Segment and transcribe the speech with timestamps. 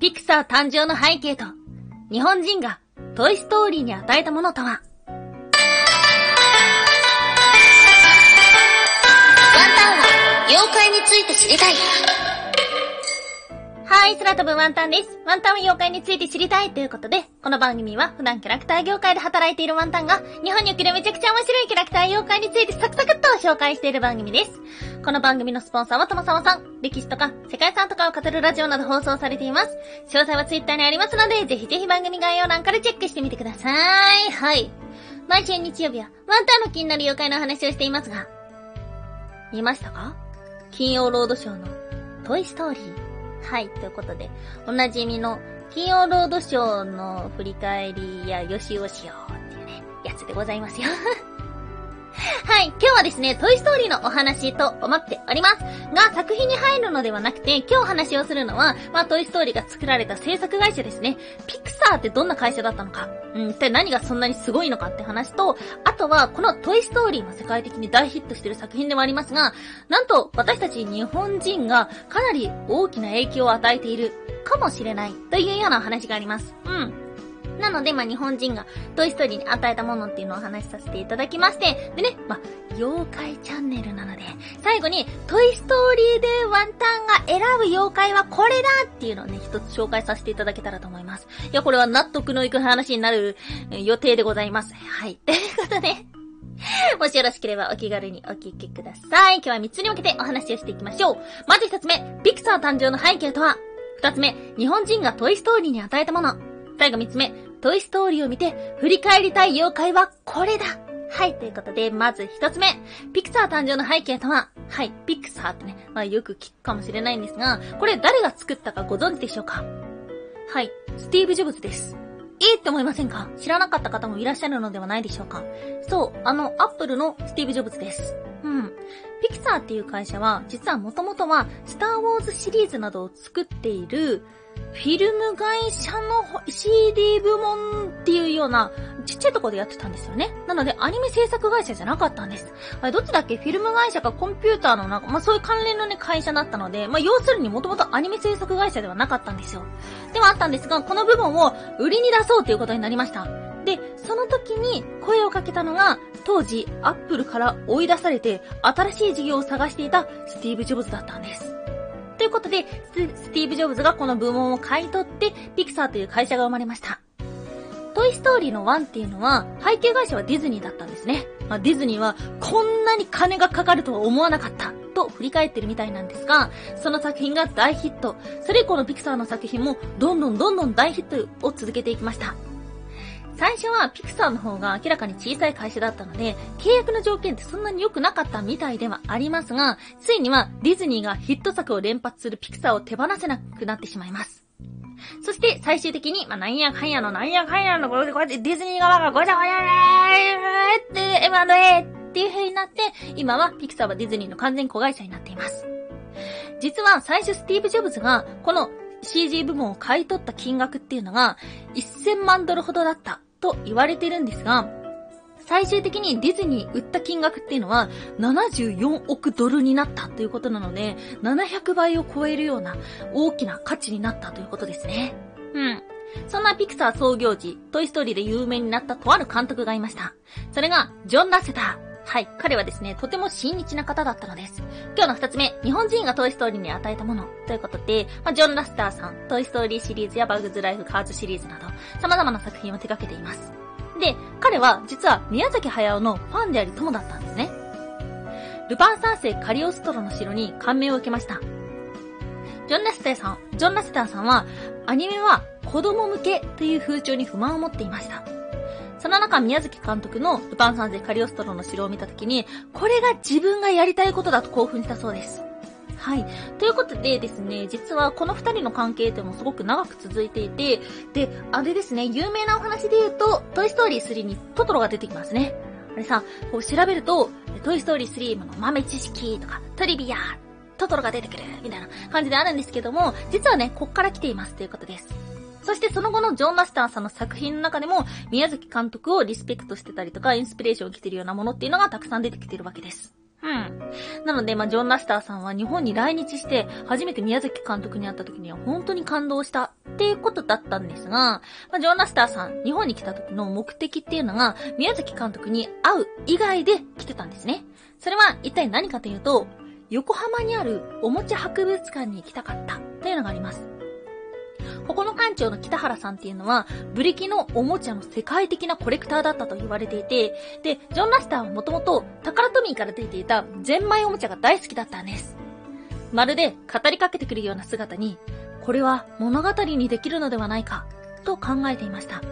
[0.00, 1.44] ピクサー誕生の背景と、
[2.08, 2.78] 日本人が
[3.16, 4.66] トイストーリーに与えたものとは？
[4.68, 4.80] ワン
[9.76, 11.74] タンは妖怪について知りたい。
[13.90, 15.18] はい、空飛ぶワンタンです。
[15.24, 24.60] ワンタンは妖怪について知りたいということで、この番組は普段キャラクター業界で働いているワンタンが、日本におけるめちゃくちゃ面白いキャラクター妖怪についてサクサクっと紹介している番組です。
[25.02, 29.78] この番組のスポンサーはともさまさん、歴史とか世界遺産とかを語るラジオなど放送されています。
[30.08, 34.30] 詳細はツイッターにありますので、ぜひぜひ番組概要欄からチェックしてみてください。
[34.32, 34.70] はい。
[35.28, 38.26] 毎週日曜日はワンタンの気になる妖怪の話をしていますが、
[39.50, 40.14] 見ましたか？
[40.72, 41.66] 金曜ロードショーの
[42.24, 43.07] トイストーリー。
[43.42, 44.30] はい、ということで、
[44.66, 45.38] おなじみの
[45.70, 50.88] 金曜ロードショーの振り返りや予習をしようっていうね、やつでございますよ。
[52.48, 55.56] はい、今日はですね、トイストーリーのお話と思っております。
[55.94, 61.18] が、作品に入るのではなくて、今日お話をするのは、まあ、トイストーリーが作られた制作会社ですね。
[61.46, 69.52] ピクサーってどんな会社だったのか、うん、一体何がそんなにすごいのかって話と、あとは、このトイストーリーの世界的に大ヒットしてる作品でもありますが、
[69.90, 74.12] なんと、私たち日本人がかなり大きな影響を与えている
[74.44, 76.54] かもしれないというような話があります。
[76.64, 77.07] うん。
[77.58, 82.40] なので、まあ、日本人がトイストーリーに与えたものっていうのをお話しさせていただきまして、でね、まあ、
[82.76, 84.22] 妖怪チャンネルなので、
[84.62, 91.26] 最後に、トイストーリーでワンタンが選ぶ妖怪はこれだっていうのをね、一つ紹介させていただけたらと思います。
[91.50, 93.36] いや、これは納得のいく話になる
[93.70, 94.74] 予定でございます。
[94.74, 95.16] はい。
[95.26, 96.18] ということで、
[96.98, 99.36] もしよろしければお気軽にお聞きください。
[99.36, 101.16] 今日は3つに分けてお話をしていきましょう。
[101.46, 103.56] まず1つ目、ピクサー誕生の背景とは
[104.02, 106.34] ?2 つ目、日本人がトイストーリーに与えたもの。
[106.78, 110.64] 最後3つ目、トイストーリーを見て振り返りたい妖怪はこれだ
[111.10, 112.66] はい、ということで、まず一つ目。
[113.14, 119.64] ピクサー誕生の背景とは、はい、ピクサーってね、まあよく聞くかもしれないんですが、これ誰が作ったかご存知でしょうか？
[120.52, 121.96] はい、スティーブ・ジョブズです。
[122.40, 123.30] ええって思いませんか？
[123.38, 125.42] 知らなかった方もいらっしゃるのではないでしょうか？
[125.88, 128.14] そう、あの、アップルのスティーブ・ジョブズです。
[128.44, 128.72] うん。
[129.20, 134.24] ピクサーっていう会社は、実はもともとは、スター・ウォーズシリーズなどを作っている、
[134.72, 138.70] フィルム会社の CD 部門っていうような、
[139.06, 140.30] ちっちゃいところでやってたんですよね。
[140.46, 142.52] なので、アニメ制作会社じゃなかったんです。
[142.82, 143.36] あれ、どっちだっけ？
[143.36, 149.62] フィルム会社かコンピューターのなんか、まあ、そういう関連のね、会社だったので、まあ、要するにもともとアニメ制作会社ではなかったんですよ。
[150.12, 153.47] ではあったんですが、この部門を売りに出そうということになりました。
[153.64, 161.54] で、その時に声をかけたのが、当時、アップルから追い出されて、新しい事業を探していたスティーブ・ジョブズだったんです。
[162.18, 167.00] ということで、スティーブ・ジョブズがこの部門を買い取って、ピクサーという会社が生まれました。
[167.94, 171.26] トイストーリーの1っていうのは、配給会社はディズニーだったんですね。
[171.48, 178.16] まあ、ディズニーは、こんなに金がかかるとは思わなかった、と振り返ってるみたいなんですが、その作品が大ヒット。
[178.42, 182.34] それ以降のピクサーの作品も、どんどんどんどん大ヒットを続けていきました。
[183.38, 194.44] 最初はピクサーの方が明らかに小さい会社だったので、契約の条件ってそんなに良くなかったみたいではありますが、ついにはディズニーがヒット作を連発するピクサーを手放せなくなってしまいます。
[195.24, 199.54] そして最終的に、まあ、なんやかんやのなんやかんやのこうやってディズニー側がごちゃごちゃ
[200.76, 202.82] って M&A っていう風になって、
[203.14, 205.64] 今はピクサーはディズニーの完全子会社になっています。
[206.60, 208.68] 実は最初スティーブ・ジョブズがこの
[209.02, 211.36] CG 部門を買い取った金額っていうのが
[211.74, 214.68] 1000万ドルほどだったと言われてるんですが、
[215.46, 217.88] 最終的にディズニー売った金額っていうのは
[218.18, 222.76] 74億ドルになったということなので、700倍を超えるような
[223.14, 225.14] 大きな価値になったということですね。
[225.54, 225.82] うん。
[226.28, 230.14] そんなピクサー創業時、トイストーリーで有名になったとある監督がいました。
[230.52, 231.87] それが、ジョン・ラセター。
[232.08, 232.28] はい。
[232.38, 234.62] 彼はですね、とても親日な方だったのです。
[234.96, 237.26] 今日の二つ目、日本人がトイストーリーに与えたもの。
[237.46, 241.66] ということで、まあ、ジョン・ラスターさん、トイストーリーシリーズやバグズ・ライフ・カーズシリーズなど、
[242.00, 243.52] 様々な作品を手掛けています。
[244.00, 247.50] で、彼は実は宮崎駿のファンであり友だったんですね。
[248.70, 251.38] ルパン三世カリオストロの城に感銘を受けました。
[252.68, 254.46] ジョン・ラスターさん、ジョン・ラスターさんは、
[254.86, 258.37] アニメは子供向けという風潮に不満を持っていました。
[258.98, 265.42] その中、宮崎監督のルパン三世カリオストロの城を見たときに、これが自分がやりたいことだと興奮したそうです。
[265.98, 266.26] はい。
[266.58, 270.80] ということでですね、実はこの二人の関係ってもすごく長く続いていて、
[271.12, 275.54] で、あれですね、有名なお話で言うと、トイストーリー3にトトロが出てきますね。
[275.94, 276.22] あれさ、
[276.52, 277.30] こう調べると、
[277.64, 280.16] トイストーリー3の豆知識とか、トリビア、
[280.76, 285.27] トトロが出てくる、みたいな感じであるんですけども、実はね、こっから来ていますということです。
[285.68, 293.12] そしてその後のジョン・ラスターさんの作品の中でも、宮崎監督をリスペクトしてたりとか、インスピレーションを受けてるようなものっていうのがたくさん出てきてるわけです。
[293.42, 294.24] うん。
[294.24, 301.42] なので、まあ、ジョン・ラスターさんは日本に来日して、初めて宮崎監督に会った時には本当に感動したっていうことだったんですが、ま
[301.72, 307.62] あ、ジョン・ラスターさん、日本に来た時の目的っていうのが、宮崎監督に会う以外で来てたんですね。
[307.98, 309.46] それは一体何かというと、
[309.90, 313.77] 横浜にあるおもちゃ博物館に行きたかったというのがあります。
[314.88, 325.36] ここの館長の北原さんっていうのは、ブリキのおもちゃの世界的なコレクターだったと言われていて、で、ジョン・ラスターはもともとタカラトミーから出ていたゼンマイおもちゃが大好きだったんです。
[326.10, 328.16] まるで語りかけてくるような姿に、
[328.62, 330.86] これは物語にできるのではないか、
[331.24, 332.22] と考えていました。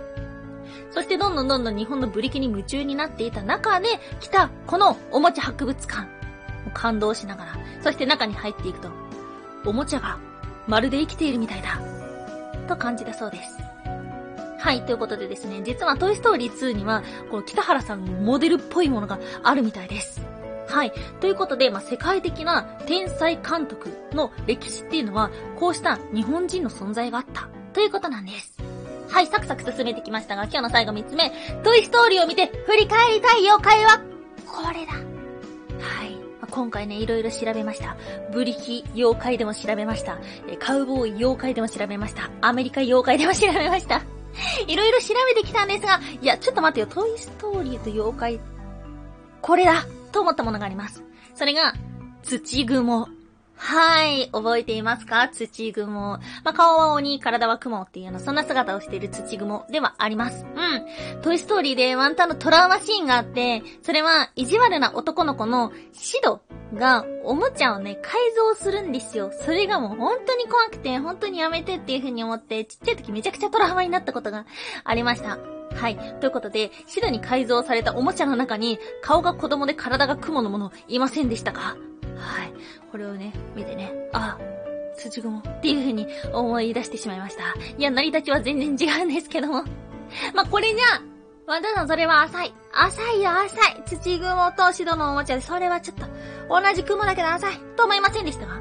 [0.91, 3.89] そしてどんどんどんどん日本のブリキに夢中になっていた中で
[4.21, 6.09] 来たこのおもちゃ博物館。
[6.73, 8.89] 感動しながら、そして中に入っていくと、
[9.67, 10.19] おもちゃが
[10.67, 11.96] まるで生きているみたいだ。
[12.67, 13.59] と感じたそうです。
[14.59, 20.21] はい、ということでですね、実はトイストーリー2には、この北原さんのモデルっぽいものがあるみたいです。
[20.69, 20.93] はい。
[21.21, 27.49] ということで、まあ、世界的な天才監督の歴史っていうのは、こうした日本人の存在があった。
[27.73, 28.57] ということなんです。
[29.09, 31.31] はい、サクサク進めてきましたが、今日の最後3つ目、
[31.63, 34.01] トイストーリーを見て振り返りたい妖怪は、
[34.47, 35.16] これだ。
[36.57, 37.99] 今回ね、いろいろ調べました。
[38.33, 40.17] ブリキ妖怪でも調べました。
[40.59, 42.31] カウボーイ妖怪でも調べました。
[42.41, 44.01] アメリカ妖怪でも調べました。
[44.67, 48.41] いろいろ調べてきたんですが、いや、ちょっと待ってよ、トイストーリーと妖怪、
[49.43, 51.05] これだと思ったものがあります。
[51.35, 51.75] それが、
[52.23, 53.16] 土蜘蛛。
[53.59, 55.29] はい、覚えていますか？
[55.29, 55.91] 土雲。
[55.91, 60.45] まあ、顔は鬼、体は雲っていうような、そんな姿をしている土雲ではあります。
[60.45, 61.23] うん。
[61.23, 66.43] トイストーリーでワンタンのトラウマシーンがあって、それは、意地悪な男の子のシド
[66.75, 69.33] が、おもちゃをね、改造するんですよ。
[69.33, 74.45] それがもう本当に怖くて、本当にやめてっていう風に思って、ちっちゃい時めちゃくちゃトラウマになったことが
[74.85, 75.39] ありました。
[75.75, 75.97] はい。
[76.21, 81.77] ということで、シドに改造されたおもちゃの中に、顔が子供で体が雲のものいませんでしたか？
[82.17, 82.53] はい。
[82.91, 84.39] これをね、見てね、あ、
[84.97, 87.55] 土雲っていう風に思い出してしまいました。
[87.77, 89.65] いや、成り立ちは全然違うんですけども。
[90.35, 91.03] ま、これじゃあ、
[91.47, 92.55] ワンダさんそれは浅い。
[92.73, 93.83] 浅いよ、浅い。
[93.87, 96.07] 土雲とシドのおもちゃで、それはちょっと、
[96.49, 97.59] 同じ雲だけど浅い。
[97.77, 98.55] と思いませんでしたが。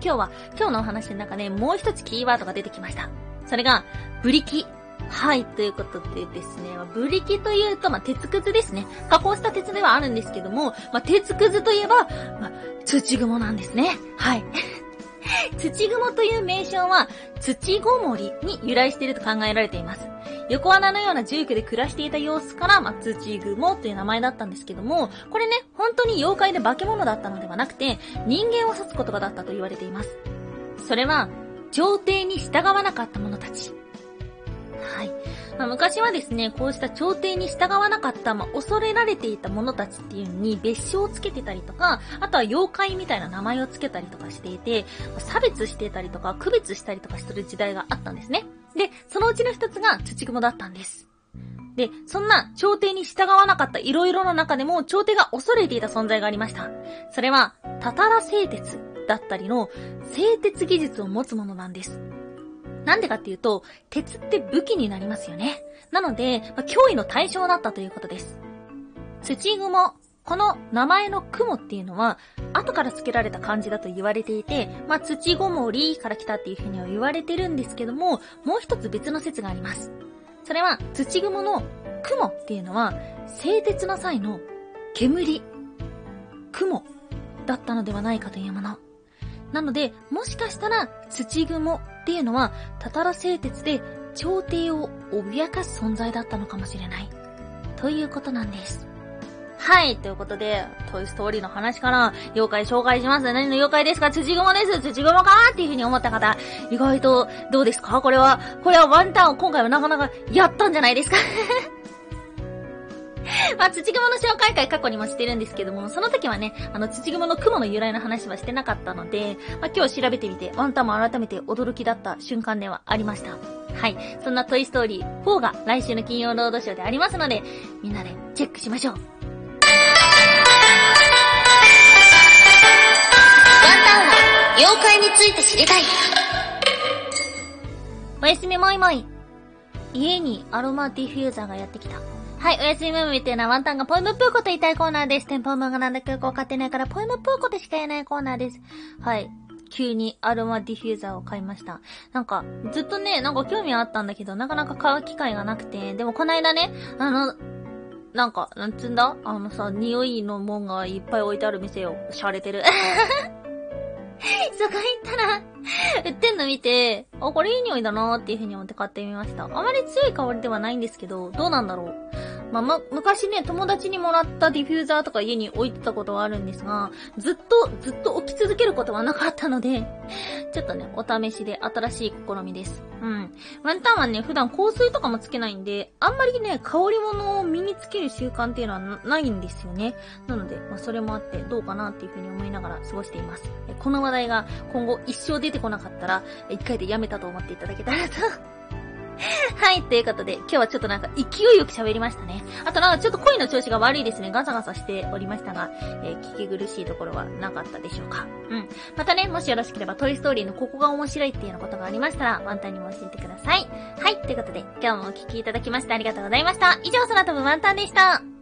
[0.00, 3.08] 今日は、今日のお話の中でもう一つキーワードが出てきました。
[3.46, 3.84] それが、
[4.22, 4.66] ブリキ。
[5.10, 8.86] はい、ということでですね、ブリキというと、まあ、鉄くずですね。
[9.08, 12.04] 加工した鉄ではあるんですけども、まあ、鉄くずといえば、
[12.40, 12.52] まあ、
[12.84, 13.98] 土雲なんですね。
[14.16, 14.44] はい。
[15.58, 17.08] 土雲という名称は、
[17.40, 20.08] 土ごもりに由来していると考えられています。
[20.48, 30.16] 横穴のような住居で暮らしていた様子から、まあ、土雲という名前だったんですけども、これね、本当に妖怪で化け物だったのではなくて、人間を指す言葉だったと言われています。
[30.86, 31.28] それは、
[31.72, 33.72] 朝廷に従わなかった者たち。
[34.94, 35.10] はい。
[35.58, 44.84] まあ、昔はですね、こうした朝廷に従わなかった、まあ、恐れられていた者たちっていうのに別称をつけてたりとか、あとは妖怪みたいな名前をつけたりとかしていて、
[45.18, 48.44] 差別してたりとか、区別したりとかする時代があったんですね。
[48.76, 51.08] で、そのうちの一つが土雲だったんです。
[51.76, 56.70] で、そんな朝廷に従わなかった色々の中でも朝廷が恐れていた存在がありました。
[57.12, 59.68] それは、タタラ製鉄だったりの
[60.12, 62.00] 製鉄技術を持つものなんです。
[62.86, 65.60] なんでかっていうと、鉄って武器になりますよね。
[65.90, 68.38] なので、まあ脅威の対象だったということです。
[69.22, 69.92] 土雲。
[70.24, 72.18] この名前の雲っていうのは、
[72.52, 79.92] 後から付けられた漢字だと言われていて、まあ、土ごもりから来たっていうふうには言われてるんですけども、もう一つ別の説があります。
[80.42, 81.62] それは、土雲の
[82.02, 82.92] 雲っていうのは、
[83.28, 84.40] 製鉄の際の
[84.94, 85.42] 煙、
[86.50, 86.82] 雲
[87.46, 88.78] だったのではないかというもの。
[89.52, 93.82] なので、もしかしたら、土雲っていうのは、たたら製鉄で、
[94.14, 97.08] 朝廷を脅かす存在だったのかもしれない。
[97.74, 98.86] ということなんです。
[99.58, 103.24] はい、ということで、トイストーリーの話から、妖怪紹介します。
[103.32, 104.12] 何の妖怪ですか？
[104.12, 104.80] 土雲です。
[104.80, 106.36] 土雲かっていうふうに思った方、
[106.70, 108.00] 意外と、どうですか？
[108.00, 111.16] これは、これはワンタンを今回はなかなかやったんじゃないですか？
[113.58, 123.30] まあ、土雲の紹介会過去にもしてるんですけども、その時はね、あの、土雲の雲の由来の話はしてなかったので、まあ、今日調べてみて、ワンタンも改めて驚きだった瞬間ではありました。
[123.76, 123.96] はい。
[124.24, 127.42] そんなトイストーリー4が来週の金曜ロードショーでありますので、
[127.82, 128.94] みんなでチェックしましょう。
[128.94, 129.02] ワン
[133.84, 135.82] タンは妖怪について知りたい。
[138.22, 139.04] おやすみもいもい。
[139.92, 142.00] 家にアロマディフューザーがやってきた。
[142.46, 145.26] はい、おやすみむむっていうのはワンタンがポイムプーコと言いたいコーナーです。
[145.26, 148.60] テンポムがなんだかよくわかってないから、ポイムプーコとしか言えないコーナーです。
[149.00, 149.28] はい。
[149.68, 151.80] 急にアロマディフューザーを買いました。
[152.12, 157.34] なんか、ずっとね、なんか興味はあったんだけど、なかなか買う機会がなくて、でもこの間ね、あの、
[158.14, 159.16] なんか、なんつんだ？
[159.24, 161.96] あのさ、匂いのもんがいっぱい置いてある店よ。
[162.12, 162.62] しゃれてる。
[164.56, 164.72] そこ
[165.02, 165.42] 行ったら、
[166.04, 169.46] 売ってんの見て、あ、これいい匂いだなーっていう風に思って買ってみました。
[169.46, 172.05] あまり強い香りではないんですけど、どうなんだろう？
[172.52, 179.86] まあ、ま、昔ね、友達にもらったディフューザーとか家に置いてたことはあるんですが、ずっと、ずっと置き続けることはなかったので、
[180.52, 182.82] ちょっとね、お試しで新しい試みです。
[183.02, 183.32] うん。
[183.62, 189.94] ワンタンはね、普段香水とかもつけないんで、あんまりね、香り物を身につける習慣っていうのはないんですよね。
[190.26, 193.50] なので、まあ、それもあってどうかなっていうふうに思いながら過ごしています。
[193.80, 198.55] この話題が今後一生出てこなかったら、一回でやめたと思っていただけたらと
[199.56, 201.22] はい、ということで、今日はちょっとなんか勢
[201.54, 202.42] いよく喋りましたね。
[202.64, 204.30] あとなんかちょっと声の調子が悪いですね。
[204.30, 205.70] ガサガサしておりましたが、
[206.04, 208.26] えー、聞き苦しいところはなかったでしょうか。
[208.50, 208.68] うん。
[208.96, 213.66] またね、もしよろしければトイストーリーのここが面白いっていうようなことがありましたら、ワンタンにも教えてください。
[214.00, 216.78] はい、ということで、今日もお聴きいただきましてありがとうございました。
[216.82, 218.35] 以上、空飛ぶワンタンでした。